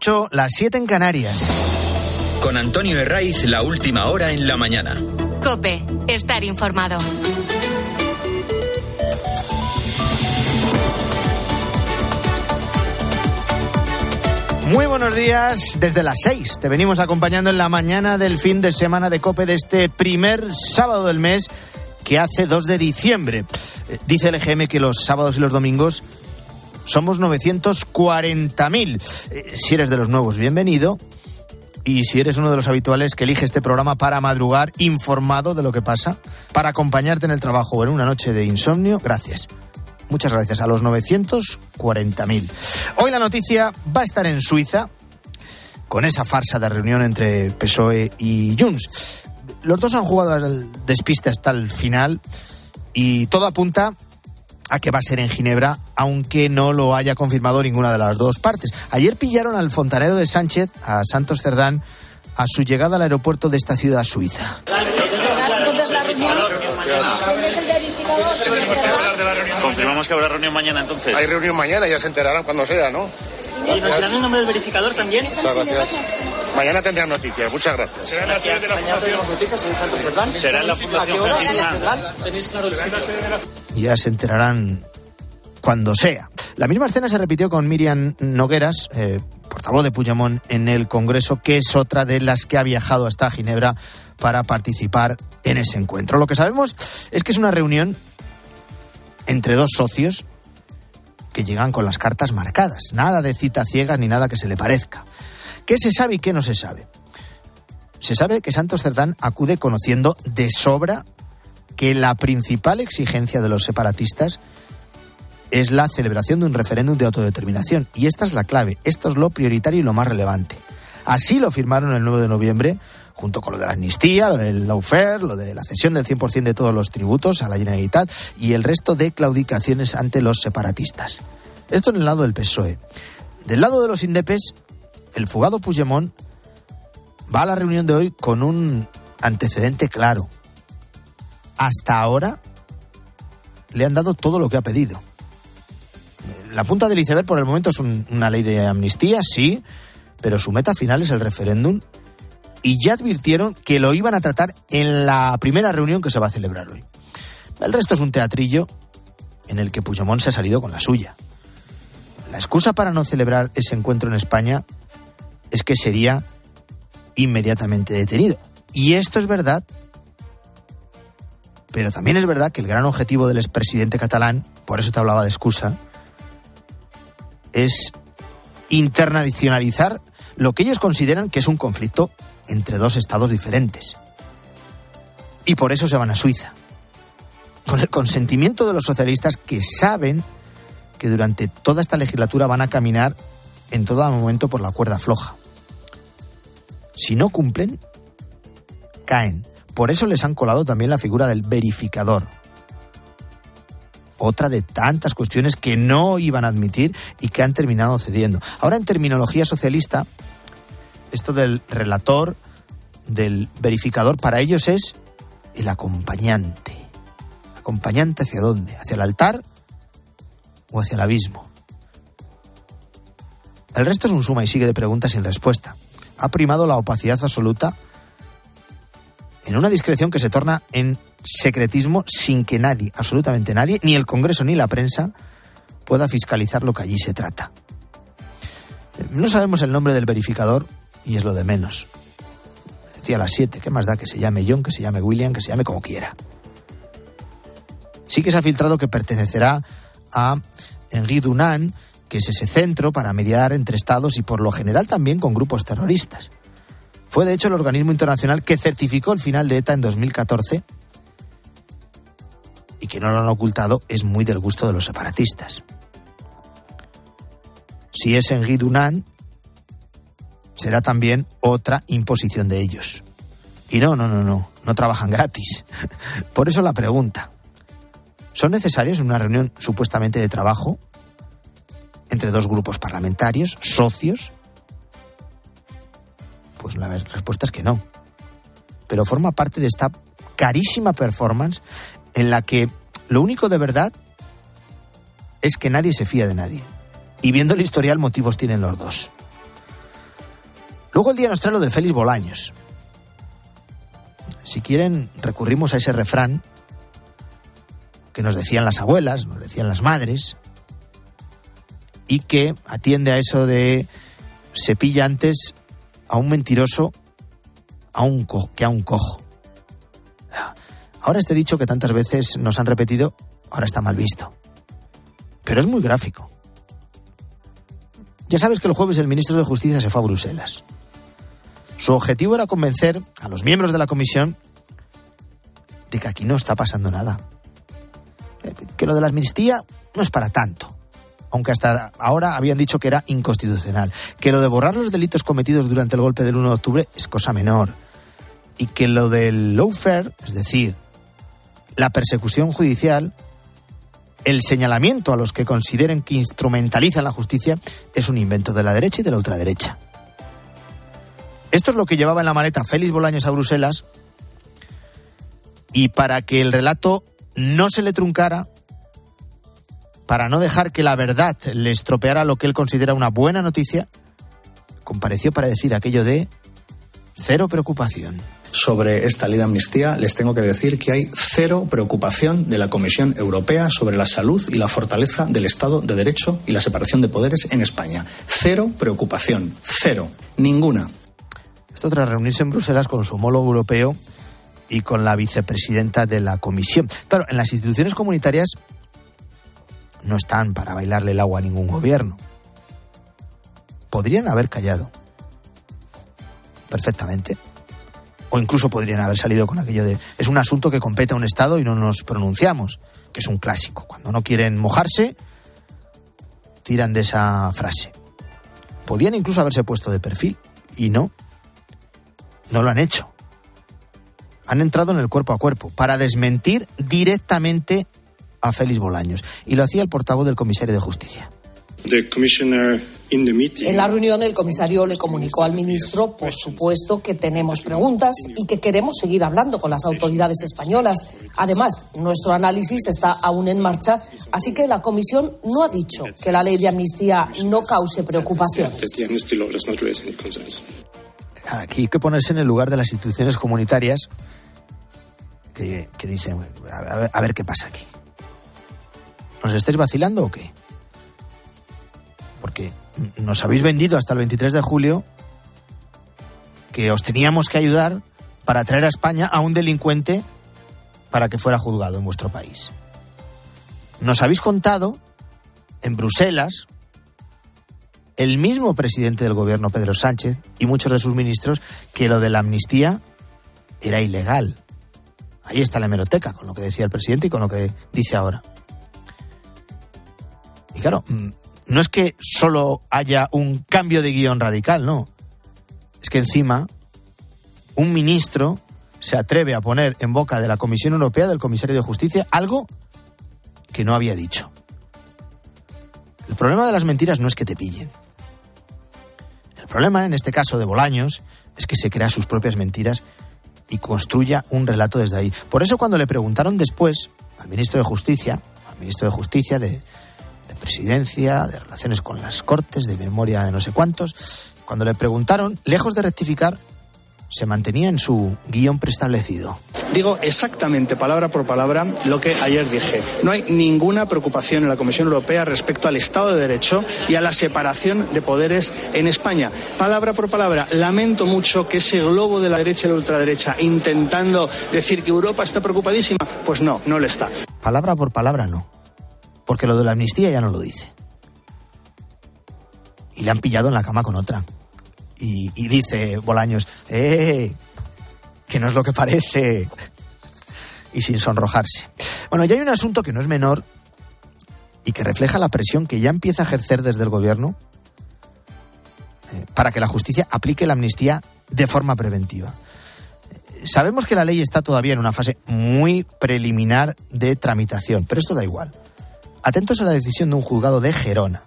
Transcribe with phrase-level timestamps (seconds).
[0.00, 1.46] 8, las 7 en Canarias.
[2.42, 4.96] Con Antonio Herraiz, la última hora en la mañana.
[5.44, 6.96] Cope, estar informado.
[14.68, 18.72] Muy buenos días, desde las 6 te venimos acompañando en la mañana del fin de
[18.72, 21.44] semana de Cope de este primer sábado del mes
[22.04, 23.44] que hace 2 de diciembre.
[23.90, 26.02] Eh, Dice el EGM que los sábados y los domingos
[26.90, 29.00] somos 940.000.
[29.30, 30.98] Eh, Si eres de los nuevos, bienvenido.
[31.84, 35.62] Y si eres uno de los habituales que elige este programa para madrugar informado de
[35.62, 36.18] lo que pasa,
[36.52, 39.46] para acompañarte en el trabajo o en una noche de insomnio, gracias.
[40.10, 42.50] Muchas gracias a los 940.000.
[42.96, 44.90] Hoy la noticia va a estar en Suiza
[45.88, 48.90] con esa farsa de reunión entre PSOE y Junts.
[49.62, 52.20] Los dos han jugado al despiste hasta el final
[52.92, 53.94] y todo apunta
[54.70, 58.16] a que va a ser en Ginebra, aunque no lo haya confirmado ninguna de las
[58.16, 58.70] dos partes.
[58.90, 61.82] Ayer pillaron al fontanero de Sánchez, a Santos Cerdán,
[62.36, 64.62] a su llegada al aeropuerto de esta ciudad suiza.
[69.60, 71.14] Confirmamos que habrá reunión mañana entonces.
[71.14, 73.08] Hay reunión mañana, ya se enterarán cuando sea, ¿no?
[73.66, 75.26] ¿Y nos darán el nombre del verificador también?
[75.36, 75.88] Muchas gracias.
[76.56, 78.06] Mañana tendrán noticias, muchas gracias.
[78.06, 80.32] Será la sede de la Cerdán.
[80.32, 81.36] Será en la ¿A qué Fundación hora?
[81.36, 81.70] Germina.
[81.70, 82.00] ¿Cerdán?
[82.24, 82.98] ¿Tenéis claro el sitio?
[83.76, 84.84] ya se enterarán
[85.60, 86.30] cuando sea.
[86.56, 91.40] La misma escena se repitió con Miriam Nogueras, eh, portavoz de Puigdemont en el Congreso,
[91.42, 93.74] que es otra de las que ha viajado hasta Ginebra
[94.18, 96.18] para participar en ese encuentro.
[96.18, 96.76] Lo que sabemos
[97.10, 97.96] es que es una reunión
[99.26, 100.24] entre dos socios
[101.32, 102.92] que llegan con las cartas marcadas.
[102.92, 105.04] Nada de cita ciegas ni nada que se le parezca.
[105.70, 106.88] ¿Qué se sabe y qué no se sabe?
[108.00, 111.04] Se sabe que Santos Cerdán acude conociendo de sobra
[111.76, 114.40] que la principal exigencia de los separatistas
[115.52, 117.86] es la celebración de un referéndum de autodeterminación.
[117.94, 120.56] Y esta es la clave, esto es lo prioritario y lo más relevante.
[121.04, 122.78] Así lo firmaron el 9 de noviembre,
[123.14, 126.42] junto con lo de la amnistía, lo del lawfare, lo de la cesión del 100%
[126.42, 131.20] de todos los tributos a la Generalitat y el resto de claudicaciones ante los separatistas.
[131.70, 132.76] Esto en el lado del PSOE.
[133.46, 134.52] Del lado de los indepes,
[135.14, 136.12] el fugado Puigdemont
[137.34, 138.88] va a la reunión de hoy con un
[139.20, 140.28] antecedente claro.
[141.56, 142.40] Hasta ahora
[143.72, 145.00] le han dado todo lo que ha pedido.
[146.52, 149.62] La punta del iceberg por el momento es un- una ley de amnistía, sí,
[150.20, 151.80] pero su meta final es el referéndum
[152.62, 156.26] y ya advirtieron que lo iban a tratar en la primera reunión que se va
[156.26, 156.84] a celebrar hoy.
[157.60, 158.66] El resto es un teatrillo
[159.48, 161.14] en el que Puigdemont se ha salido con la suya.
[162.32, 164.64] La excusa para no celebrar ese encuentro en España
[165.50, 166.24] es que sería
[167.14, 168.38] inmediatamente detenido.
[168.72, 169.64] Y esto es verdad,
[171.72, 175.22] pero también es verdad que el gran objetivo del expresidente catalán, por eso te hablaba
[175.22, 175.76] de excusa,
[177.52, 177.92] es
[178.68, 180.00] internacionalizar
[180.36, 182.10] lo que ellos consideran que es un conflicto
[182.48, 183.96] entre dos estados diferentes.
[185.44, 186.52] Y por eso se van a Suiza.
[187.66, 190.24] Con el consentimiento de los socialistas que saben
[190.98, 193.14] que durante toda esta legislatura van a caminar
[193.70, 195.34] en todo momento por la cuerda floja.
[197.00, 197.80] Si no cumplen,
[199.06, 199.46] caen.
[199.74, 202.28] Por eso les han colado también la figura del verificador.
[204.18, 208.38] Otra de tantas cuestiones que no iban a admitir y que han terminado cediendo.
[208.60, 210.06] Ahora en terminología socialista,
[211.10, 212.36] esto del relator,
[213.06, 214.94] del verificador, para ellos es
[215.54, 216.76] el acompañante.
[217.56, 218.76] ¿Acompañante hacia dónde?
[218.76, 219.42] ¿Hacia el altar
[220.70, 221.48] o hacia el abismo?
[223.74, 225.74] El resto es un suma y sigue de preguntas sin respuesta.
[226.20, 227.74] Ha primado la opacidad absoluta
[229.46, 234.06] en una discreción que se torna en secretismo sin que nadie, absolutamente nadie, ni el
[234.06, 235.10] Congreso ni la prensa,
[235.84, 237.50] pueda fiscalizar lo que allí se trata.
[239.10, 240.66] No sabemos el nombre del verificador
[241.04, 241.86] y es lo de menos.
[242.96, 245.32] Decía a las 7, ¿qué más da que se llame John, que se llame William,
[245.32, 246.14] que se llame como quiera?
[248.08, 249.62] Sí que se ha filtrado que pertenecerá
[250.12, 250.36] a
[250.90, 251.74] Henri Dunant,
[252.10, 255.64] que es ese centro para mediar entre estados y por lo general también con grupos
[255.64, 256.30] terroristas.
[257.08, 260.64] Fue de hecho el organismo internacional que certificó el final de ETA en 2014
[262.80, 265.62] y que no lo han ocultado es muy del gusto de los separatistas.
[267.92, 269.06] Si es Henri Dunant,
[270.54, 273.04] será también otra imposición de ellos.
[273.68, 275.64] Y no, no, no, no, no trabajan gratis.
[276.34, 277.30] Por eso la pregunta.
[278.32, 280.78] ¿Son necesarias en una reunión supuestamente de trabajo
[282.10, 284.32] entre dos grupos parlamentarios, socios?
[286.58, 287.80] Pues la respuesta es que no.
[288.86, 289.90] Pero forma parte de esta
[290.36, 291.62] carísima performance
[292.14, 292.68] en la que
[293.08, 293.92] lo único de verdad
[295.42, 296.62] es que nadie se fía de nadie.
[297.22, 299.10] Y viendo el historial, motivos tienen los dos.
[300.92, 302.52] Luego el día nos trae lo de Félix Bolaños.
[304.44, 306.42] Si quieren, recurrimos a ese refrán
[308.12, 310.36] que nos decían las abuelas, nos decían las madres,
[312.10, 313.86] y que atiende a eso de
[314.52, 315.54] se pilla antes
[316.08, 316.92] a un mentiroso
[317.92, 319.20] a un que a un cojo.
[321.00, 323.14] Ahora este dicho que tantas veces nos han repetido,
[323.50, 324.34] ahora está mal visto.
[325.44, 326.30] Pero es muy gráfico.
[328.28, 330.64] Ya sabes que el jueves el ministro de Justicia se fue a Bruselas.
[331.78, 334.36] Su objetivo era convencer a los miembros de la comisión
[335.90, 337.18] de que aquí no está pasando nada.
[338.42, 339.64] Eh, que lo de la amnistía
[339.94, 340.79] no es para tanto.
[341.30, 343.92] Aunque hasta ahora habían dicho que era inconstitucional.
[344.18, 347.08] Que lo de borrar los delitos cometidos durante el golpe del 1 de octubre es
[347.08, 347.74] cosa menor.
[348.58, 350.74] Y que lo del lawfare, es decir,
[351.76, 353.14] la persecución judicial,
[354.24, 357.58] el señalamiento a los que consideren que instrumentalizan la justicia
[357.94, 359.78] es un invento de la derecha y de la ultraderecha.
[361.50, 363.84] Esto es lo que llevaba en la maleta Félix Bolaños a Bruselas
[365.72, 367.04] y para que el relato
[367.34, 368.48] no se le truncara,
[370.10, 373.86] para no dejar que la verdad le estropeara lo que él considera una buena noticia,
[374.82, 376.26] compareció para decir aquello de
[377.16, 378.20] cero preocupación
[378.50, 382.68] sobre esta ley de amnistía, les tengo que decir que hay cero preocupación de la
[382.68, 387.02] Comisión Europea sobre la salud y la fortaleza del Estado de Derecho y la separación
[387.02, 388.04] de poderes en España.
[388.26, 390.90] Cero preocupación, cero, ninguna.
[391.72, 393.94] Esto tras reunirse en Bruselas con su homólogo europeo
[394.68, 396.88] y con la vicepresidenta de la Comisión.
[397.06, 398.48] Claro, en las instituciones comunitarias
[400.02, 402.16] no están para bailarle el agua a ningún gobierno.
[403.90, 404.90] Podrían haber callado.
[406.68, 407.36] Perfectamente
[408.30, 411.24] o incluso podrían haber salido con aquello de es un asunto que compete a un
[411.24, 412.80] Estado y no nos pronunciamos,
[413.12, 413.84] que es un clásico.
[413.86, 415.16] Cuando no quieren mojarse,
[416.62, 417.92] tiran de esa frase.
[418.86, 420.38] Podían incluso haberse puesto de perfil
[420.76, 421.10] y no,
[422.50, 423.10] no lo han hecho.
[424.46, 427.86] Han entrado en el cuerpo a cuerpo para desmentir directamente
[428.40, 431.30] a Félix Bolaños y lo hacía el portavoz del comisario de justicia.
[433.68, 438.46] En la reunión, el comisario le comunicó al ministro, por supuesto, que tenemos preguntas y
[438.46, 441.08] que queremos seguir hablando con las autoridades españolas.
[441.36, 444.00] Además, nuestro análisis está aún en marcha,
[444.30, 448.80] así que la comisión no ha dicho que la ley de amnistía no cause preocupaciones.
[451.48, 454.08] Aquí hay que ponerse en el lugar de las instituciones comunitarias
[455.52, 456.38] que, dicen,
[457.12, 457.84] a ver qué pasa aquí.
[459.42, 460.52] ¿Nos estáis vacilando o qué?
[462.40, 462.72] Porque
[463.16, 465.04] nos habéis vendido hasta el 23 de julio
[466.72, 468.02] que os teníamos que ayudar
[468.44, 470.22] para traer a España a un delincuente
[471.10, 472.72] para que fuera juzgado en vuestro país.
[474.00, 474.96] Nos habéis contado
[475.82, 476.66] en Bruselas,
[478.16, 481.60] el mismo presidente del gobierno, Pedro Sánchez, y muchos de sus ministros,
[481.94, 483.00] que lo de la amnistía
[483.80, 484.56] era ilegal.
[485.44, 488.16] Ahí está la hemeroteca, con lo que decía el presidente y con lo que dice
[488.16, 488.42] ahora.
[490.80, 491.28] Y claro, mm,
[491.66, 495.08] no es que solo haya un cambio de guion radical, no.
[496.00, 496.66] Es que encima
[497.74, 498.58] un ministro
[498.98, 502.66] se atreve a poner en boca de la Comisión Europea, del comisario de Justicia, algo
[503.74, 504.50] que no había dicho.
[506.30, 507.90] El problema de las mentiras no es que te pillen.
[509.60, 511.20] El problema, en este caso de Bolaños,
[511.58, 513.02] es que se crea sus propias mentiras
[513.68, 515.32] y construya un relato desde ahí.
[515.50, 519.82] Por eso cuando le preguntaron después al ministro de Justicia, al ministro de Justicia de,
[520.60, 524.14] presidencia, de relaciones con las cortes, de memoria de no sé cuántos,
[524.64, 526.58] cuando le preguntaron, lejos de rectificar,
[527.30, 529.58] se mantenía en su guion preestablecido.
[529.94, 533.02] Digo exactamente, palabra por palabra, lo que ayer dije.
[533.22, 537.20] No hay ninguna preocupación en la Comisión Europea respecto al Estado de Derecho y a
[537.20, 539.50] la separación de poderes en España.
[539.78, 544.48] Palabra por palabra, lamento mucho que ese globo de la derecha y la ultraderecha intentando
[544.72, 547.28] decir que Europa está preocupadísima, pues no, no le está.
[547.62, 548.69] Palabra por palabra no
[549.50, 550.92] porque lo de la amnistía ya no lo dice.
[553.16, 554.44] Y le han pillado en la cama con otra.
[555.18, 557.52] Y, dice Bolaños, ¡eh!
[558.46, 559.68] Que no es lo que parece.
[560.92, 561.88] Y sin sonrojarse.
[562.30, 563.64] Bueno, ya hay un asunto que no es menor
[564.84, 567.56] y que refleja la presión que ya empieza a ejercer desde el gobierno
[569.32, 572.54] eh, para que la justicia aplique la amnistía de forma preventiva.
[573.64, 578.36] Sabemos que la ley está todavía en una fase muy preliminar de tramitación, pero esto
[578.36, 578.72] da igual.
[579.42, 581.42] Atentos a la decisión de un juzgado de Gerona.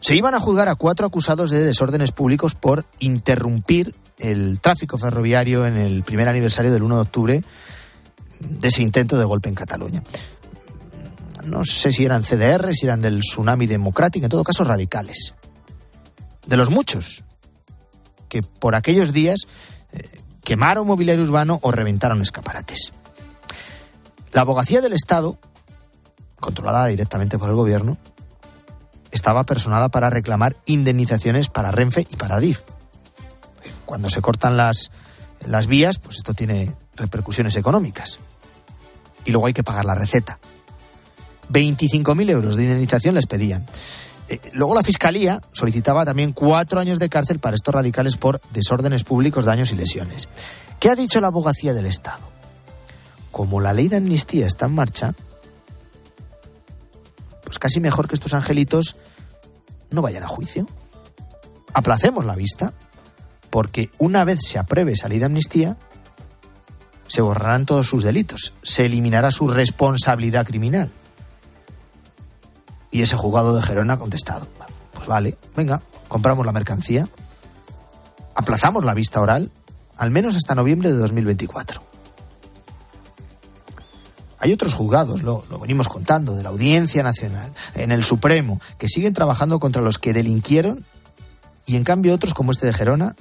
[0.00, 5.66] Se iban a juzgar a cuatro acusados de desórdenes públicos por interrumpir el tráfico ferroviario
[5.66, 7.44] en el primer aniversario del 1 de octubre
[8.40, 10.02] de ese intento de golpe en Cataluña.
[11.44, 15.34] No sé si eran CDR, si eran del tsunami democrático, en todo caso radicales.
[16.46, 17.24] De los muchos
[18.28, 19.40] que por aquellos días
[19.92, 20.08] eh,
[20.42, 22.92] quemaron mobiliario urbano o reventaron escaparates.
[24.32, 25.38] La abogacía del Estado,
[26.40, 27.96] controlada directamente por el gobierno,
[29.10, 32.62] estaba personada para reclamar indemnizaciones para Renfe y para DIF.
[33.84, 34.90] Cuando se cortan las,
[35.46, 38.18] las vías, pues esto tiene repercusiones económicas.
[39.24, 40.38] Y luego hay que pagar la receta.
[41.52, 43.66] 25.000 euros de indemnización les pedían.
[44.28, 49.02] Eh, luego la Fiscalía solicitaba también cuatro años de cárcel para estos radicales por desórdenes
[49.02, 50.28] públicos, daños y lesiones.
[50.78, 52.30] ¿Qué ha dicho la abogacía del Estado?
[53.32, 55.14] Como la ley de amnistía está en marcha,
[57.60, 58.96] casi mejor que estos angelitos
[59.90, 60.66] no vayan a juicio.
[61.72, 62.72] Aplacemos la vista,
[63.50, 65.76] porque una vez se apruebe de amnistía,
[67.06, 70.90] se borrarán todos sus delitos, se eliminará su responsabilidad criminal.
[72.90, 74.48] Y ese juzgado de Gerona ha contestado,
[74.94, 77.08] pues vale, venga, compramos la mercancía,
[78.34, 79.50] aplazamos la vista oral,
[79.96, 81.89] al menos hasta noviembre de 2024.
[84.40, 88.88] Hay otros juzgados, lo, lo, venimos contando, de la Audiencia Nacional, en el Supremo, que
[88.88, 90.84] siguen trabajando contra los que delinquieron
[91.66, 93.14] y en cambio otros, como este de Gerona,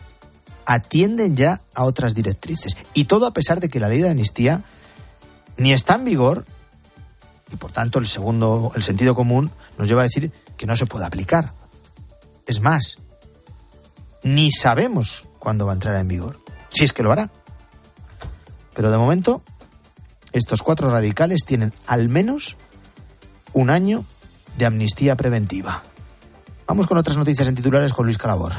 [0.66, 2.78] atienden ya a otras directrices.
[2.94, 4.64] Y todo a pesar de que la ley de amnistía
[5.58, 6.46] ni está en vigor
[7.52, 10.86] y por tanto el segundo, el sentido común nos lleva a decir que no se
[10.86, 11.52] puede aplicar.
[12.46, 12.98] Es más,
[14.24, 16.40] ni sabemos cuándo va a entrar en vigor,
[16.72, 17.30] si es que lo hará.
[18.74, 19.42] Pero de momento,
[20.32, 22.56] estos cuatro radicales tienen al menos
[23.54, 24.04] un año
[24.58, 25.84] de amnistía preventiva.
[26.68, 28.54] Vamos con otras noticias en titulares con Luis Calabor.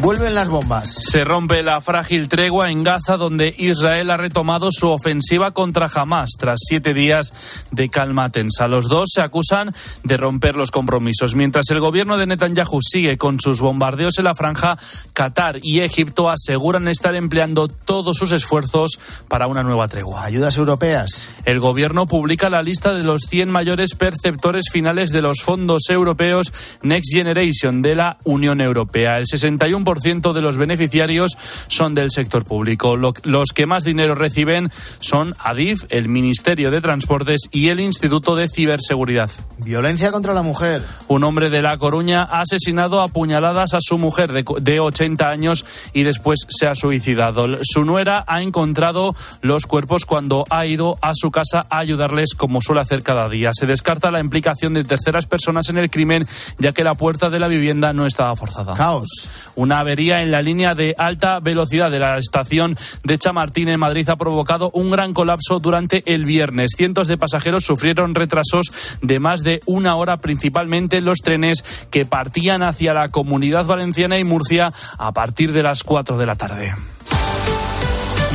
[0.00, 0.92] Vuelven las bombas.
[0.92, 6.32] Se rompe la frágil tregua en Gaza, donde Israel ha retomado su ofensiva contra Hamas
[6.38, 8.66] tras siete días de calma tensa.
[8.66, 11.34] Los dos se acusan de romper los compromisos.
[11.34, 14.76] Mientras el gobierno de Netanyahu sigue con sus bombardeos en la franja,
[15.12, 18.98] Qatar y Egipto aseguran estar empleando todos sus esfuerzos
[19.28, 20.24] para una nueva tregua.
[20.24, 21.28] Ayudas europeas.
[21.44, 26.52] El gobierno publica la lista de los 100 mayores perceptores finales de los fondos europeos
[26.82, 29.18] Next Generation de la Unión Europea.
[29.18, 31.36] El 61% de los beneficiarios
[31.68, 32.96] son del sector público.
[32.96, 38.48] los que más dinero reciben son ADIF, el Ministerio de Transportes y el Instituto de
[38.48, 39.30] Ciberseguridad.
[39.58, 40.82] Violencia contra la mujer.
[41.08, 45.28] Un hombre de La Coruña ha asesinado a puñaladas a su mujer de, de 80
[45.28, 47.46] años y después se ha suicidado.
[47.62, 52.60] Su nuera ha encontrado los cuerpos cuando ha ido a su casa a ayudarles como
[52.60, 53.50] suele hacer cada día.
[53.52, 56.26] Se descarta la implicación de terceras personas en el crimen
[56.58, 58.74] ya que la puerta de la vivienda no estaba forzada.
[58.74, 59.28] Caos.
[59.56, 64.08] Una avería en la línea de alta velocidad de la estación de Chamartín en Madrid
[64.08, 66.72] ha provocado un gran colapso durante el viernes.
[66.76, 72.62] Cientos de pasajeros sufrieron retrasos de más de una hora, principalmente los trenes que partían
[72.62, 76.74] hacia la comunidad valenciana y Murcia a partir de las 4 de la tarde.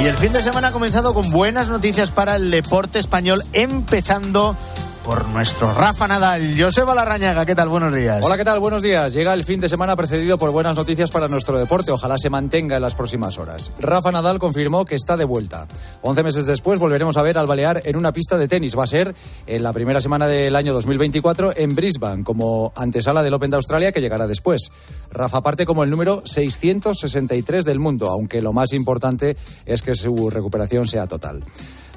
[0.02, 4.56] Y el fin de semana ha comenzado con buenas noticias para el deporte español, empezando
[5.10, 6.54] por nuestro Rafa Nadal.
[6.56, 7.68] Joseba Larrañaga, ¿qué tal?
[7.68, 8.24] Buenos días.
[8.24, 8.60] Hola, ¿qué tal?
[8.60, 9.12] Buenos días.
[9.12, 11.90] Llega el fin de semana precedido por buenas noticias para nuestro deporte.
[11.90, 13.74] Ojalá se mantenga en las próximas horas.
[13.80, 15.68] Rafa Nadal confirmó que está de vuelta.
[16.04, 18.78] Once meses después volveremos a ver al Balear en una pista de tenis.
[18.78, 19.16] Va a ser
[19.48, 23.92] en la primera semana del año 2024 en Brisbane, como antesala del Open de Australia
[23.92, 24.70] que llegará después.
[25.10, 30.30] Rafa parte como el número 663 del mundo, aunque lo más importante es que su
[30.30, 31.44] recuperación sea total.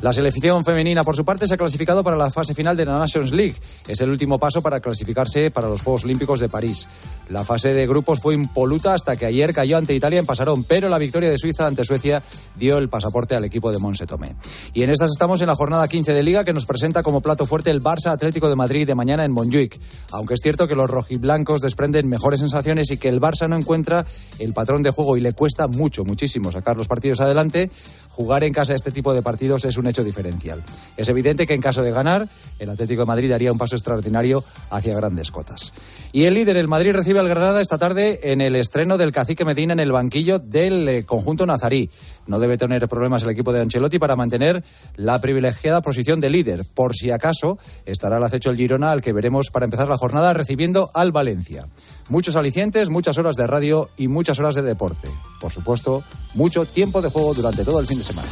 [0.03, 2.99] La selección femenina, por su parte, se ha clasificado para la fase final de la
[2.99, 3.55] Nations League.
[3.87, 6.89] Es el último paso para clasificarse para los Juegos Olímpicos de París.
[7.29, 10.89] La fase de grupos fue impoluta hasta que ayer cayó ante Italia en Pasarón, pero
[10.89, 12.21] la victoria de Suiza ante Suecia
[12.57, 14.35] dio el pasaporte al equipo de Monse Tomé.
[14.75, 17.47] Y en estas estamos en la jornada 15 de Liga que nos presenta como plato
[17.47, 19.81] fuerte el Barça Atlético de Madrid de mañana en Montjuic.
[20.11, 24.05] Aunque es cierto que los rojiblancos desprenden mejores sensaciones y que el Barça no encuentra
[24.41, 27.71] el patrón de juego y le cuesta mucho, muchísimo sacar los partidos adelante,
[28.13, 30.63] jugar en casa este tipo de partidos es un hecho diferencial.
[30.97, 32.29] Es evidente que en caso de ganar,
[32.59, 35.73] el Atlético de Madrid daría un paso extraordinario hacia grandes cotas.
[36.13, 39.47] Y el líder, el Madrid, recibe al Granada esta tarde en el estreno del Cacique
[39.47, 41.91] Medina en el banquillo del eh, conjunto nazarí.
[42.27, 44.63] No debe tener problemas el equipo de Ancelotti para mantener
[44.97, 46.65] la privilegiada posición de líder.
[46.75, 50.35] Por si acaso, estará al acecho el Girona, al que veremos para empezar la jornada
[50.35, 51.67] recibiendo al Valencia.
[52.09, 55.09] Muchos alicientes, muchas horas de radio y muchas horas de deporte.
[55.41, 56.05] Por supuesto,
[56.35, 58.29] mucho tiempo de juego durante todo el fin de semana.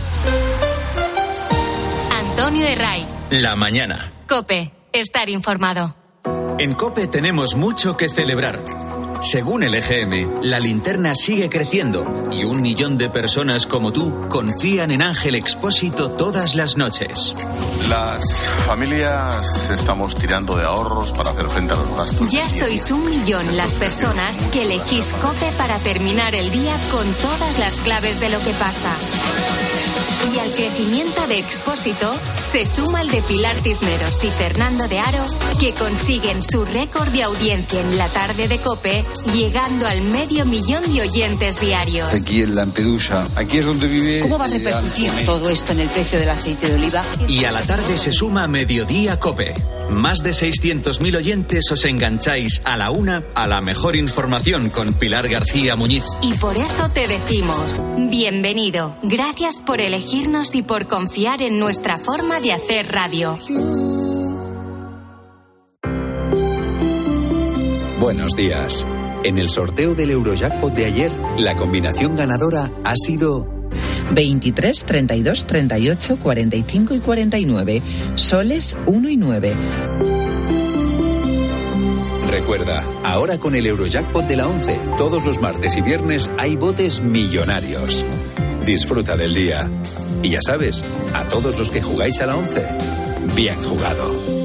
[2.20, 3.06] Antonio de Ray.
[3.30, 4.12] La mañana.
[4.28, 4.72] Cope.
[4.92, 5.94] Estar informado.
[6.58, 8.62] En Cope tenemos mucho que celebrar.
[9.22, 14.90] Según el EGM, la linterna sigue creciendo y un millón de personas como tú confían
[14.90, 17.34] en Ángel Expósito todas las noches.
[17.90, 22.28] Las familias estamos tirando de ahorros para hacer frente a los gastos.
[22.30, 27.58] Ya sois un millón las personas que elegís Cope para terminar el día con todas
[27.58, 28.90] las claves de lo que pasa.
[30.32, 35.26] Y al crecimiento de Expósito se suma el de Pilar Cisneros y Fernando de Aro,
[35.58, 40.82] que consiguen su récord de audiencia en la tarde de Cope, llegando al medio millón
[40.94, 42.12] de oyentes diarios.
[42.12, 44.20] Aquí en Lampedusa, aquí es donde vive.
[44.20, 47.04] ¿Cómo va a repercutir todo esto en el precio del aceite de oliva?
[47.26, 49.54] Y a la tarde se suma Mediodía Cope.
[49.90, 55.28] Más de 600.000 oyentes os engancháis a la una a la mejor información con Pilar
[55.28, 56.04] García Muñiz.
[56.22, 58.94] Y por eso te decimos, bienvenido.
[59.02, 59.80] Gracias por
[60.20, 63.38] elegirnos y por confiar en nuestra forma de hacer radio.
[67.98, 68.86] Buenos días.
[69.24, 73.48] En el sorteo del Eurojackpot de ayer, la combinación ganadora ha sido
[74.12, 77.82] 23, 32, 38, 45 y 49.
[78.16, 79.54] Soles 1 y 9.
[82.30, 87.02] Recuerda, ahora con el Eurojackpot de la 11, todos los martes y viernes hay botes
[87.02, 88.04] millonarios.
[88.64, 89.70] Disfruta del día.
[90.22, 90.82] Y ya sabes,
[91.14, 92.66] a todos los que jugáis a la 11,
[93.34, 94.40] bien jugado.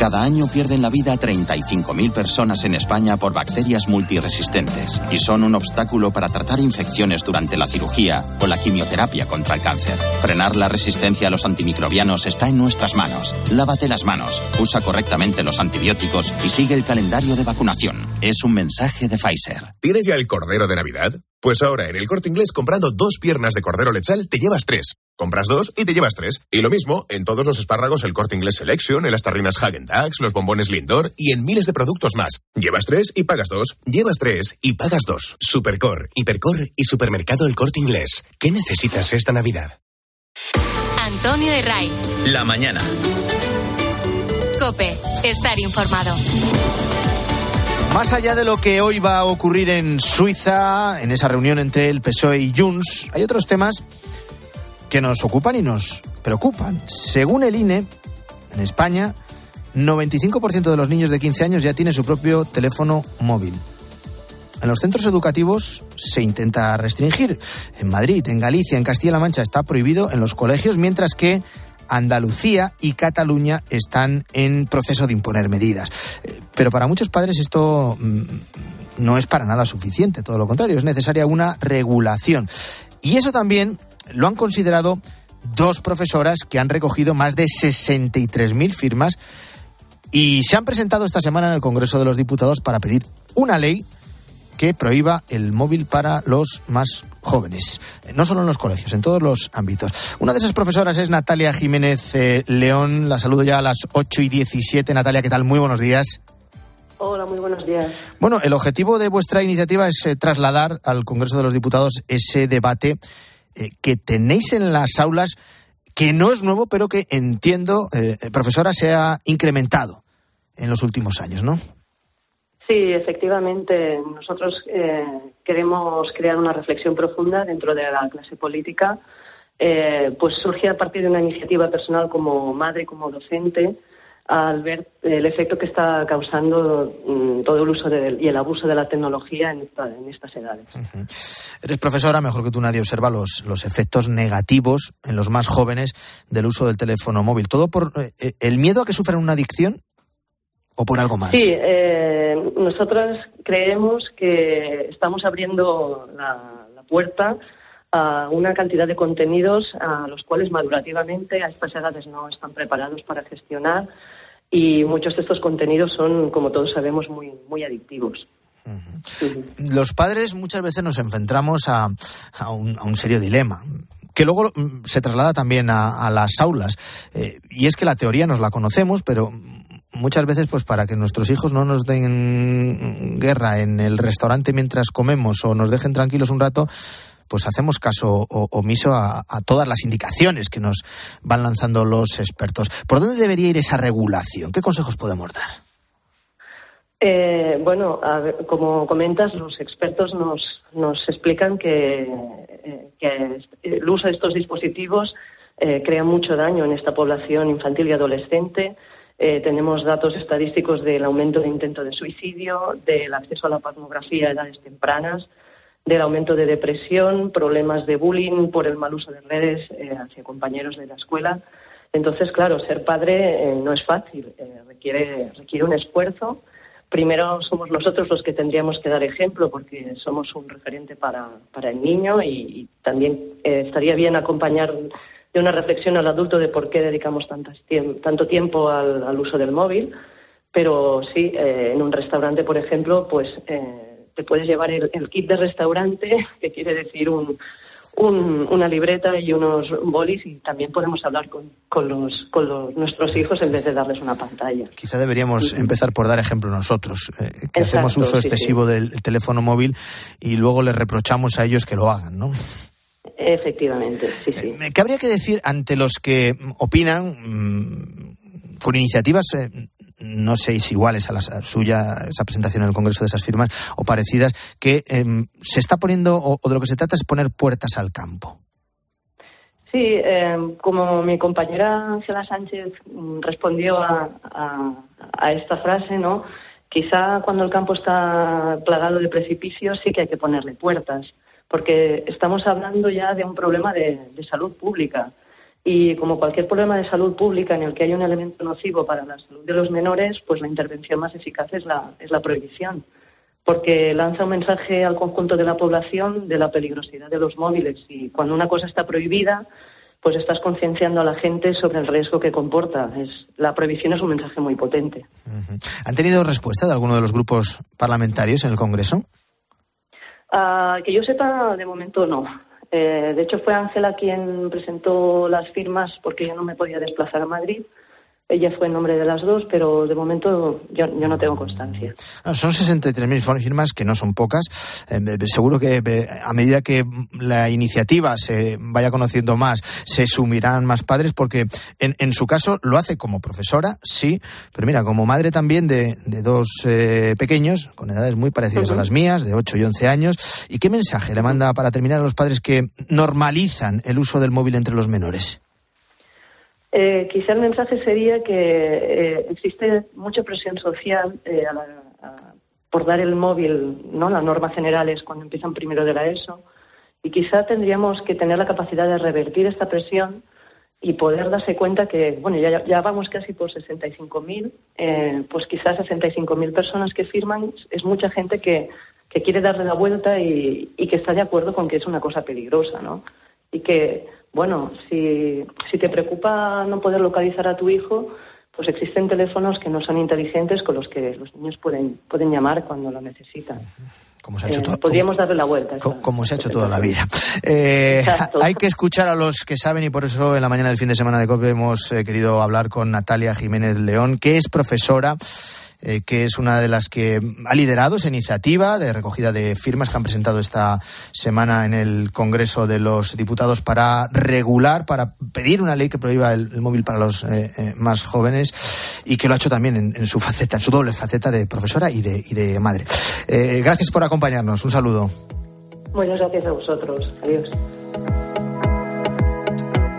[0.00, 5.54] Cada año pierden la vida 35.000 personas en España por bacterias multiresistentes y son un
[5.54, 9.94] obstáculo para tratar infecciones durante la cirugía o la quimioterapia contra el cáncer.
[10.22, 13.34] Frenar la resistencia a los antimicrobianos está en nuestras manos.
[13.50, 18.09] Lávate las manos, usa correctamente los antibióticos y sigue el calendario de vacunación.
[18.20, 19.74] Es un mensaje de Pfizer.
[19.80, 21.14] ¿Tienes ya el cordero de Navidad?
[21.40, 24.96] Pues ahora en el corte inglés comprando dos piernas de cordero lechal te llevas tres.
[25.16, 26.40] Compras dos y te llevas tres.
[26.50, 29.86] Y lo mismo en todos los espárragos el corte inglés Selection, en las tarrinas Hagen
[29.86, 32.40] Dazs, los bombones Lindor y en miles de productos más.
[32.54, 33.78] Llevas tres y pagas dos.
[33.86, 35.36] Llevas tres y pagas dos.
[35.40, 38.24] Supercor, Hipercor y Supermercado El Corte Inglés.
[38.38, 39.80] ¿Qué necesitas esta Navidad?
[41.04, 41.90] Antonio de Ray.
[42.26, 42.82] La mañana.
[44.58, 46.14] Cope, estar informado.
[47.94, 51.88] Más allá de lo que hoy va a ocurrir en Suiza, en esa reunión entre
[51.88, 53.82] el PSOE y Junts, hay otros temas
[54.88, 56.80] que nos ocupan y nos preocupan.
[56.86, 57.84] Según el INE,
[58.54, 59.14] en España,
[59.74, 63.54] 95% de los niños de 15 años ya tienen su propio teléfono móvil.
[64.62, 67.38] En los centros educativos se intenta restringir.
[67.78, 71.42] En Madrid, en Galicia, en Castilla-La Mancha está prohibido en los colegios, mientras que
[71.90, 75.90] Andalucía y Cataluña están en proceso de imponer medidas.
[76.22, 78.22] Eh, pero para muchos padres esto mm,
[78.98, 82.48] no es para nada suficiente, todo lo contrario, es necesaria una regulación.
[83.02, 83.78] Y eso también
[84.12, 85.00] lo han considerado
[85.56, 89.18] dos profesoras que han recogido más de 63.000 firmas
[90.12, 93.58] y se han presentado esta semana en el Congreso de los Diputados para pedir una
[93.58, 93.84] ley
[94.60, 97.80] que prohíba el móvil para los más jóvenes,
[98.14, 99.90] no solo en los colegios, en todos los ámbitos.
[100.18, 104.20] Una de esas profesoras es Natalia Jiménez eh, León, la saludo ya a las 8
[104.20, 104.92] y 17.
[104.92, 105.44] Natalia, ¿qué tal?
[105.44, 106.20] Muy buenos días.
[106.98, 107.90] Hola, muy buenos días.
[108.18, 112.46] Bueno, el objetivo de vuestra iniciativa es eh, trasladar al Congreso de los Diputados ese
[112.46, 112.98] debate
[113.54, 115.36] eh, que tenéis en las aulas,
[115.94, 117.88] que no es nuevo, pero que entiendo,
[118.30, 120.04] profesora, se ha incrementado
[120.54, 121.58] en los últimos años, ¿no?
[122.70, 124.00] Sí, efectivamente.
[124.14, 125.04] Nosotros eh,
[125.42, 128.96] queremos crear una reflexión profunda dentro de la clase política.
[129.58, 133.76] Eh, pues surge a partir de una iniciativa personal como madre, como docente,
[134.28, 138.76] al ver el efecto que está causando mm, todo el uso y el abuso de
[138.76, 139.68] la tecnología en,
[140.08, 140.66] estas edades.
[141.60, 145.92] Eres profesora, mejor que tú nadie observa los, los efectos negativos en los más jóvenes
[146.28, 147.48] del uso del teléfono móvil.
[147.48, 149.82] ¿Todo por eh, el miedo a que sufran una adicción
[150.80, 151.30] o por algo más?
[151.32, 151.54] Sí,
[152.56, 156.56] nosotros creemos que estamos abriendo la,
[156.88, 157.36] puerta
[157.92, 163.02] a una cantidad de contenidos a los cuales madurativamente a estas edades no están preparados
[163.04, 163.86] para gestionar
[164.50, 168.26] y muchos de estos contenidos son, como todos sabemos, muy, muy adictivos.
[169.58, 171.90] Los padres muchas veces nos enfrentamos a,
[172.38, 173.62] a, un, serio dilema
[174.14, 176.76] que luego mm, se traslada también a, las aulas.
[177.14, 179.30] Eh, y es que la teoría nos la conocemos, pero
[179.92, 184.88] muchas veces pues para que nuestros hijos no nos den guerra en el restaurante mientras
[184.92, 186.66] comemos o nos dejen tranquilos un rato,
[187.28, 190.82] pues hacemos caso omiso a, todas las indicaciones que nos
[191.22, 192.68] van lanzando los expertos.
[192.88, 194.50] ¿Por dónde debería ir esa regulación?
[194.50, 195.48] ¿Qué consejos podemos dar?
[197.02, 198.00] Eh, bueno,
[198.46, 205.14] como comentas, los expertos nos, nos explican que, eh, que el uso de estos dispositivos
[205.56, 208.76] eh, crea mucho daño en esta población infantil y adolescente
[209.22, 214.28] Eh, tenemos datos estadísticos del aumento de intento de suicidio, del acceso a la pornografía
[214.28, 215.28] a edades tempranas,
[215.84, 220.24] del aumento de depresión, problemas de bullying por el mal uso de redes eh, hacia
[220.24, 221.40] compañeros de la escuela.
[221.92, 226.40] Entonces, claro, ser padre eh, no es fácil, eh, requiere, requiere un esfuerzo.
[226.88, 231.68] Primero somos nosotros los que tendríamos que dar ejemplo porque somos un referente para, para
[231.68, 234.72] el niño y, y también estaría bien acompañar
[235.32, 239.52] de una reflexión al adulto de por qué dedicamos tanto tiempo al, al, uso del
[239.52, 239.92] móvil.
[240.52, 243.28] Pero sí, en un restaurante, por ejemplo, pues
[244.14, 247.38] te puedes llevar el, kit de restaurante, que quiere decir un,
[247.96, 253.14] una libreta y unos bolis y también podemos hablar con, con, los, con los, nuestros
[253.16, 254.68] hijos en vez de darles una pantalla.
[254.74, 259.76] Quizá deberíamos empezar por dar ejemplo nosotros, eh, que hacemos uso excesivo del teléfono móvil
[260.20, 262.32] y luego les reprochamos a ellos que lo hagan, ¿no?
[263.16, 264.48] Efectivamente, sí, sí.
[264.60, 269.48] Eh, ¿Qué habría que decir ante los que opinan mm, con iniciativas eh,
[270.00, 273.84] no seis iguales a la suya, esa presentación en el Congreso de esas firmas, o
[273.84, 277.76] parecidas, que em, se está poniendo, o, de lo que se trata es poner puertas
[277.76, 278.38] al campo.
[279.70, 284.10] Sí, em, como mi compañera Ángela Sánchez mm, respondió a,
[285.18, 286.24] a, esta frase, ¿no?
[286.68, 291.14] Quizá cuando el campo está plagado de precipicios sí que hay que ponerle puertas,
[291.50, 295.12] porque estamos hablando ya de un problema de salud pública.
[295.62, 299.04] Y como cualquier problema de salud pública en el que hay un elemento nocivo para
[299.04, 302.84] la salud de los menores, pues la intervención más eficaz es la, es la prohibición,
[303.44, 307.84] porque lanza un mensaje al conjunto de la población de la peligrosidad de los móviles.
[307.88, 309.46] Y cuando una cosa está prohibida,
[310.02, 312.90] pues estás concienciando a la gente sobre el riesgo que comporta.
[312.96, 315.04] Es, la prohibición es un mensaje muy potente.
[315.84, 319.04] ¿Han tenido respuesta de alguno de los grupos parlamentarios en el Congreso?
[320.32, 322.24] Ah, que yo sepa, de momento no.
[322.70, 327.22] Eh, de hecho, fue Ángela quien presentó las firmas porque yo no me podía desplazar
[327.22, 327.62] a Madrid
[328.30, 331.92] ella fue en nombre de las dos, pero de momento yo, no tengo constancia.
[332.32, 334.44] son 63.000 firmas, que no son pocas.
[334.88, 336.84] Eh, seguro que eh, a medida que
[337.18, 341.46] la iniciativa se vaya conociendo más, se sumirán más padres, porque
[341.80, 344.20] en, su caso lo hace como profesora, sí,
[344.54, 348.92] pero mira, como madre también de, dos eh, pequeños, con edades muy parecidas a las
[348.92, 350.16] mías, de 8 y 11 años.
[350.48, 354.30] ¿Y qué mensaje le manda para terminar a los padres que normalizan el uso del
[354.30, 355.40] móvil entre los menores?
[356.72, 361.44] Eh, quizá el mensaje sería que eh, existe mucha presión social eh,
[362.70, 364.08] por dar el móvil, ¿no?
[364.08, 366.42] La norma general es cuando empiezan primero de la ESO.
[367.02, 370.22] Y quizá tendríamos que tener la capacidad de revertir esta presión
[370.80, 375.78] y poder darse cuenta que, bueno, ya, ya vamos casi por 65.000, eh, pues quizás
[375.78, 378.70] 65.000 personas que firman es mucha gente que,
[379.08, 382.00] que quiere darle la vuelta y, y que está de acuerdo con que es una
[382.00, 383.02] cosa peligrosa, ¿no?
[383.52, 388.14] Y que bueno, si, si te preocupa no poder localizar a tu hijo,
[388.54, 392.64] pues existen teléfonos que no son inteligentes con los que los niños pueden, pueden llamar
[392.64, 393.58] cuando lo necesitan.
[394.22, 395.78] Como se ha hecho eh, podríamos darle la vuelta.
[395.78, 397.06] Como, se ha hecho toda la vida.
[397.42, 398.04] Eh,
[398.42, 400.88] hay que escuchar a los que saben y por eso en la mañana del fin
[400.88, 405.16] de semana de COPE hemos eh, querido hablar con Natalia Jiménez León, que es profesora
[405.82, 409.88] eh, que es una de las que ha liderado esa iniciativa de recogida de firmas
[409.88, 410.80] que han presentado esta
[411.12, 416.32] semana en el Congreso de los Diputados para regular, para pedir una ley que prohíba
[416.32, 418.52] el, móvil para los eh, eh, más jóvenes
[419.04, 421.90] y que lo ha hecho también en, su faceta, en su doble faceta de profesora
[421.90, 422.84] y de, y de madre.
[423.28, 424.64] gracias por acompañarnos.
[424.64, 425.10] Un saludo.
[425.94, 427.12] Muchas gracias a vosotros.
[427.22, 427.50] Adiós.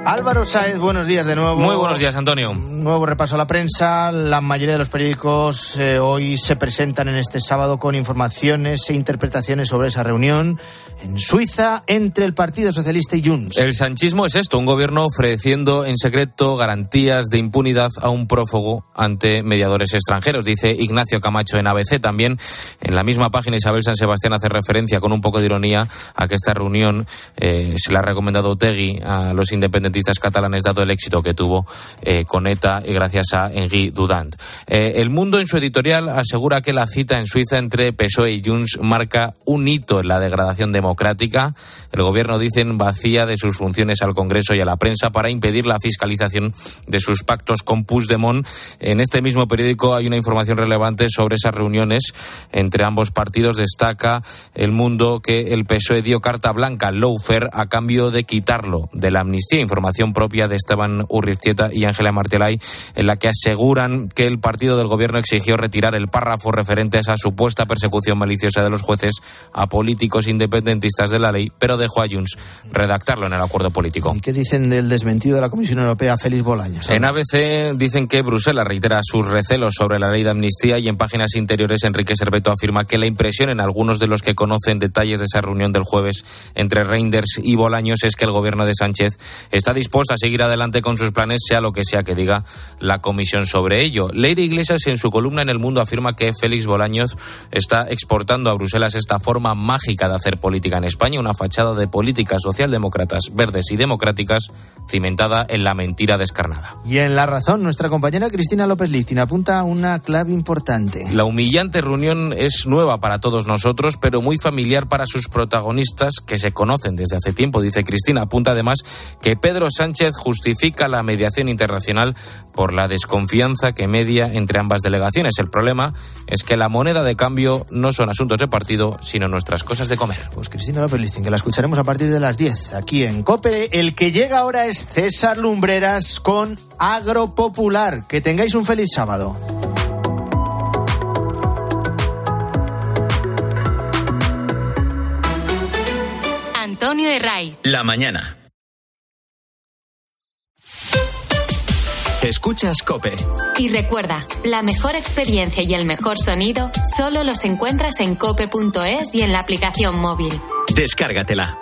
[0.06, 1.60] Álvaro Sáez, buenos días de nuevo.
[1.60, 2.54] Muy buenos días, Antonio.
[2.54, 4.12] nuevo repaso a la prensa.
[4.12, 8.96] La mayoría de los periódicos eh, hoy se presentan en este sábado con informaciones e
[8.96, 10.60] interpretaciones sobre esa reunión
[11.04, 13.58] en Suiza entre el Partido Socialista y Junts.
[13.58, 18.86] El sanchismo es esto, un gobierno ofreciendo en secreto garantías de impunidad a un prófugo
[18.96, 22.00] ante mediadores extranjeros, dice Ignacio Camacho en ABC.
[22.00, 22.38] También
[22.82, 26.28] en la misma página Isabel San Sebastián hace referencia con un poco de ironía a
[26.28, 30.92] que esta reunión eh, se le ha recomendado Tegui a los independentistas catalanes dado el
[30.92, 31.66] éxito que tuvo
[32.02, 34.36] eh, con ETA y gracias a Henri Dudant.
[34.68, 38.42] Eh, el Mundo en su editorial asegura que la cita en Suiza entre PSOE y
[38.44, 40.91] Junts marca un hito en la degradación democrática.
[41.92, 45.66] El gobierno, dicen, vacía de sus funciones al Congreso y a la prensa para impedir
[45.66, 46.54] la fiscalización
[46.88, 48.46] de sus pactos con Puigdemont.
[48.80, 52.14] En este mismo periódico hay una información relevante sobre esas reuniones
[52.52, 53.58] entre ambos partidos.
[53.58, 54.24] Destaca
[54.54, 59.12] El Mundo que el PSOE dio carta blanca al lawfare a cambio de quitarlo de
[59.12, 59.62] la amnistía.
[59.62, 62.60] Información propia de Esteban Urriztieta y Ángela Martelay
[62.96, 67.02] en la que aseguran que el partido del gobierno exigió retirar el párrafo referente a
[67.02, 69.16] esa supuesta persecución maliciosa de los jueces
[69.54, 70.28] a políticos
[70.82, 72.38] independentistas de la ley, pero dejó a Junts
[72.72, 74.14] redactarlo en el acuerdo político.
[74.16, 76.90] ¿Y qué dicen del desmentido de la Comisión Europea, Félix Bolaños?
[76.90, 80.98] En ABC dicen que Bruselas reitera sus recelos sobre la ley de amnistía y en
[80.98, 85.20] páginas interiores Enrique Serveto afirma que la impresión en algunos de los que conocen detalles
[85.20, 89.18] de esa reunión del jueves entre Reinders y Bolaños es que el gobierno de Sánchez
[89.52, 92.44] está dispuesto a seguir adelante con sus planes, sea lo que sea que diga
[92.80, 94.10] la comisión sobre ello.
[94.14, 97.16] Leire Iglesias en su columna en El Mundo afirma que Félix Bolaños
[97.52, 101.88] está exportando a Bruselas esta forma mágica de hacer política en España, una fachada de
[101.88, 104.52] políticas socialdemócratas, verdes y democráticas
[104.90, 106.78] cimentada en la mentira descarnada.
[106.86, 111.04] Y en la razón, nuestra compañera Cristina López Lichtin apunta una clave importante.
[111.14, 116.38] La humillante reunión es nueva para todos nosotros, pero muy familiar para sus protagonistas que
[116.38, 118.24] se conocen desde hace tiempo, dice Cristina.
[118.24, 118.80] Apunta además
[119.22, 122.16] que Pedro Sánchez justifica la mediación internacional
[122.54, 125.36] por la desconfianza que media entre ambas delegaciones.
[125.40, 125.94] El problema
[126.28, 129.98] es que la moneda de cambio no son asuntos de partido, sino nuestras cosas de
[129.98, 130.18] comer.
[130.34, 133.80] Pues Cristina López Listing, que la escucharemos a partir de las 10 aquí en COPE.
[133.80, 138.06] El que llega ahora es César Lumbreras con Agropopular.
[138.08, 139.36] Que tengáis un feliz sábado.
[146.54, 147.58] Antonio de Ray.
[147.64, 148.41] La mañana.
[152.22, 153.16] Escuchas Cope.
[153.58, 159.24] Y recuerda, la mejor experiencia y el mejor sonido solo los encuentras en cope.es y
[159.24, 160.32] en la aplicación móvil.
[160.76, 161.58] Descárgatela.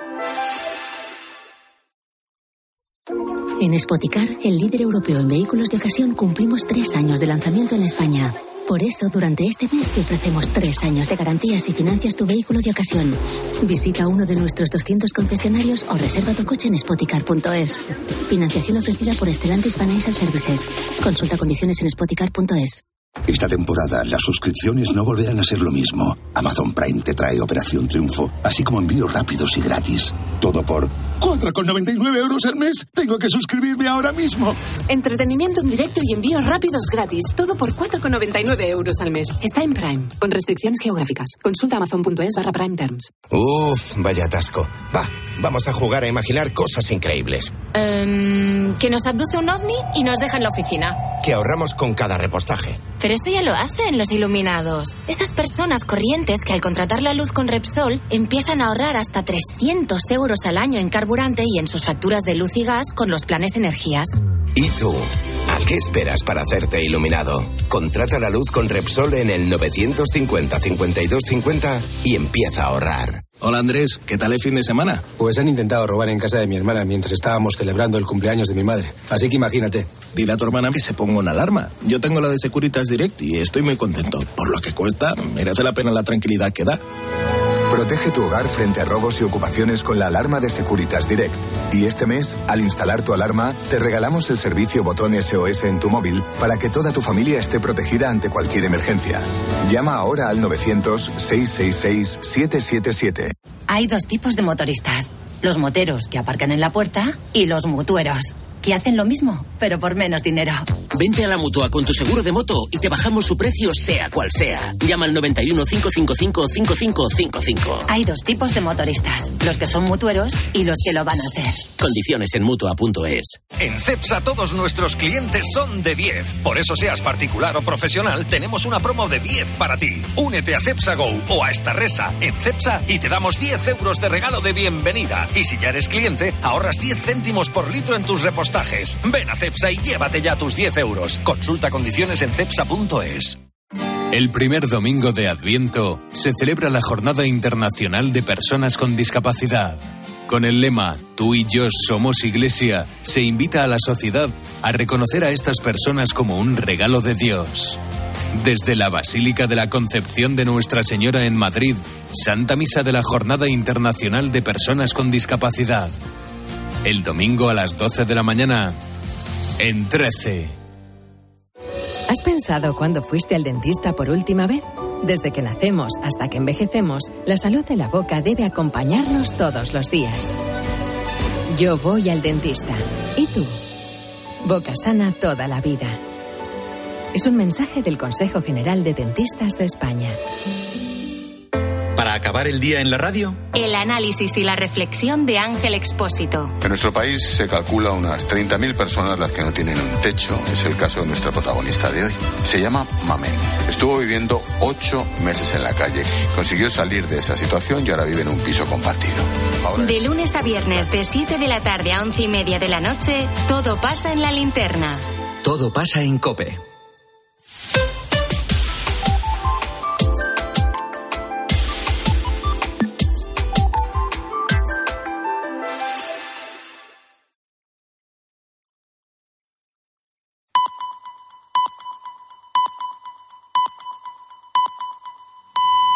[3.62, 7.84] En Spoticar, el líder europeo en vehículos de ocasión, cumplimos tres años de lanzamiento en
[7.84, 8.34] España.
[8.70, 12.60] Por eso, durante este mes te ofrecemos tres años de garantías y financias tu vehículo
[12.60, 13.12] de ocasión.
[13.64, 17.82] Visita uno de nuestros 200 concesionarios o reserva tu coche en spoticar.es.
[18.30, 20.68] Financiación ofrecida por Stellantis Financial Services.
[21.02, 22.84] Consulta condiciones en spoticar.es.
[23.26, 26.16] Esta temporada las suscripciones no volverán a ser lo mismo.
[26.36, 30.14] Amazon Prime te trae Operación Triunfo, así como envíos rápidos y gratis.
[30.40, 30.88] Todo por
[31.20, 32.86] 4,99 euros al mes.
[32.94, 34.56] Tengo que suscribirme ahora mismo.
[34.88, 37.26] Entretenimiento en directo y envíos rápidos gratis.
[37.36, 39.30] Todo por 4,99 euros al mes.
[39.42, 41.28] Está en Prime, con restricciones geográficas.
[41.42, 43.12] Consulta amazon.es barra Prime Terms.
[43.30, 44.68] Uf, vaya atasco.
[44.96, 45.04] Va,
[45.42, 47.54] vamos a jugar a imaginar cosas increíbles.
[47.74, 50.96] Em, que nos abduce un ovni y nos deja en la oficina.
[51.24, 52.80] Que ahorramos con cada repostaje.
[53.02, 54.98] Pero eso ya lo hacen los iluminados.
[55.08, 60.12] Esas personas corrientes que al contratar la luz con Repsol empiezan a ahorrar hasta 300
[60.12, 63.24] euros al año en carburante y en sus facturas de luz y gas con los
[63.26, 64.24] planes energías.
[64.56, 64.92] ¿Y tú?
[64.92, 67.46] ¿A qué esperas para hacerte iluminado?
[67.70, 73.24] Contrata la luz con Repsol en el 950-5250 y empieza a ahorrar.
[73.42, 75.02] Hola Andrés, ¿qué tal el fin de semana?
[75.18, 78.56] Pues han intentado robar en casa de mi hermana mientras estábamos celebrando el cumpleaños de
[78.56, 78.92] mi madre.
[79.10, 79.88] Así que imagínate.
[80.14, 81.70] Dile a tu hermana que se ponga una alarma.
[81.88, 84.20] Yo tengo la de Securitas Direct y estoy muy contento.
[84.36, 86.80] Por lo que cuesta, merece la pena la tranquilidad que da.
[87.70, 91.36] Protege tu hogar frente a robos y ocupaciones con la alarma de Securitas Direct.
[91.72, 95.92] Y este mes, al instalar tu alarma, te regalamos el servicio botón SOS en tu
[95.92, 99.22] móvil para que toda tu familia esté protegida ante cualquier emergencia.
[99.70, 103.34] Llama ahora al 900-666-777.
[103.68, 105.12] Hay dos tipos de motoristas.
[105.44, 109.80] Los moteros que aparcan en la puerta y los mutueros que hacen lo mismo, pero
[109.80, 110.54] por menos dinero.
[110.98, 114.10] Vente a la mutua con tu seguro de moto y te bajamos su precio, sea
[114.10, 114.74] cual sea.
[114.86, 117.86] Llama al 91 555 5555.
[117.88, 121.30] Hay dos tipos de motoristas: los que son mutueros y los que lo van a
[121.30, 121.46] ser.
[121.80, 123.42] Condiciones en mutua.es.
[123.60, 126.34] En CEPSA todos nuestros clientes son de 10.
[126.44, 130.02] Por eso, seas particular o profesional, tenemos una promo de 10 para ti.
[130.16, 134.02] Únete a CEPSA Go o a esta resa en CEPSA y te damos 10 euros
[134.02, 135.28] de regalo de bienvenida.
[135.36, 138.24] Y si ya eres cliente, ahorras 10 céntimos por litro en tus
[139.12, 141.20] Ven a CEPSA y llévate ya tus 10 euros.
[141.24, 143.38] Consulta condiciones en cepsa.es.
[144.12, 149.78] El primer domingo de Adviento se celebra la Jornada Internacional de Personas con Discapacidad.
[150.26, 154.30] Con el lema Tú y yo somos Iglesia, se invita a la sociedad
[154.64, 157.80] a reconocer a estas personas como un regalo de Dios.
[158.44, 161.76] Desde la Basílica de la Concepción de Nuestra Señora en Madrid,
[162.12, 165.90] Santa Misa de la Jornada Internacional de Personas con Discapacidad.
[166.86, 168.72] El domingo a las 12 de la mañana,
[169.60, 170.48] en 13.
[172.10, 174.64] ¿Has pensado cuándo fuiste al dentista por última vez?
[175.04, 179.92] Desde que nacemos hasta que envejecemos, la salud de la boca debe acompañarnos todos los
[179.92, 180.34] días.
[181.58, 182.74] Yo voy al dentista.
[183.18, 183.46] ¿Y tú?
[184.46, 185.88] Boca sana toda la vida.
[187.14, 190.12] Es un mensaje del Consejo General de Dentistas de España.
[192.10, 196.52] Para acabar el día en la radio, el análisis y la reflexión de Ángel Expósito.
[196.60, 200.36] En nuestro país se calcula unas 30.000 personas las que no tienen un techo.
[200.52, 202.12] Es el caso de nuestra protagonista de hoy.
[202.46, 203.32] Se llama Mamen.
[203.70, 206.02] Estuvo viviendo ocho meses en la calle.
[206.36, 209.14] Consiguió salir de esa situación y ahora vive en un piso compartido.
[209.86, 212.80] De lunes a viernes, de 7 de la tarde a 11 y media de la
[212.80, 214.98] noche, todo pasa en la linterna.
[215.44, 216.69] Todo pasa en Cope.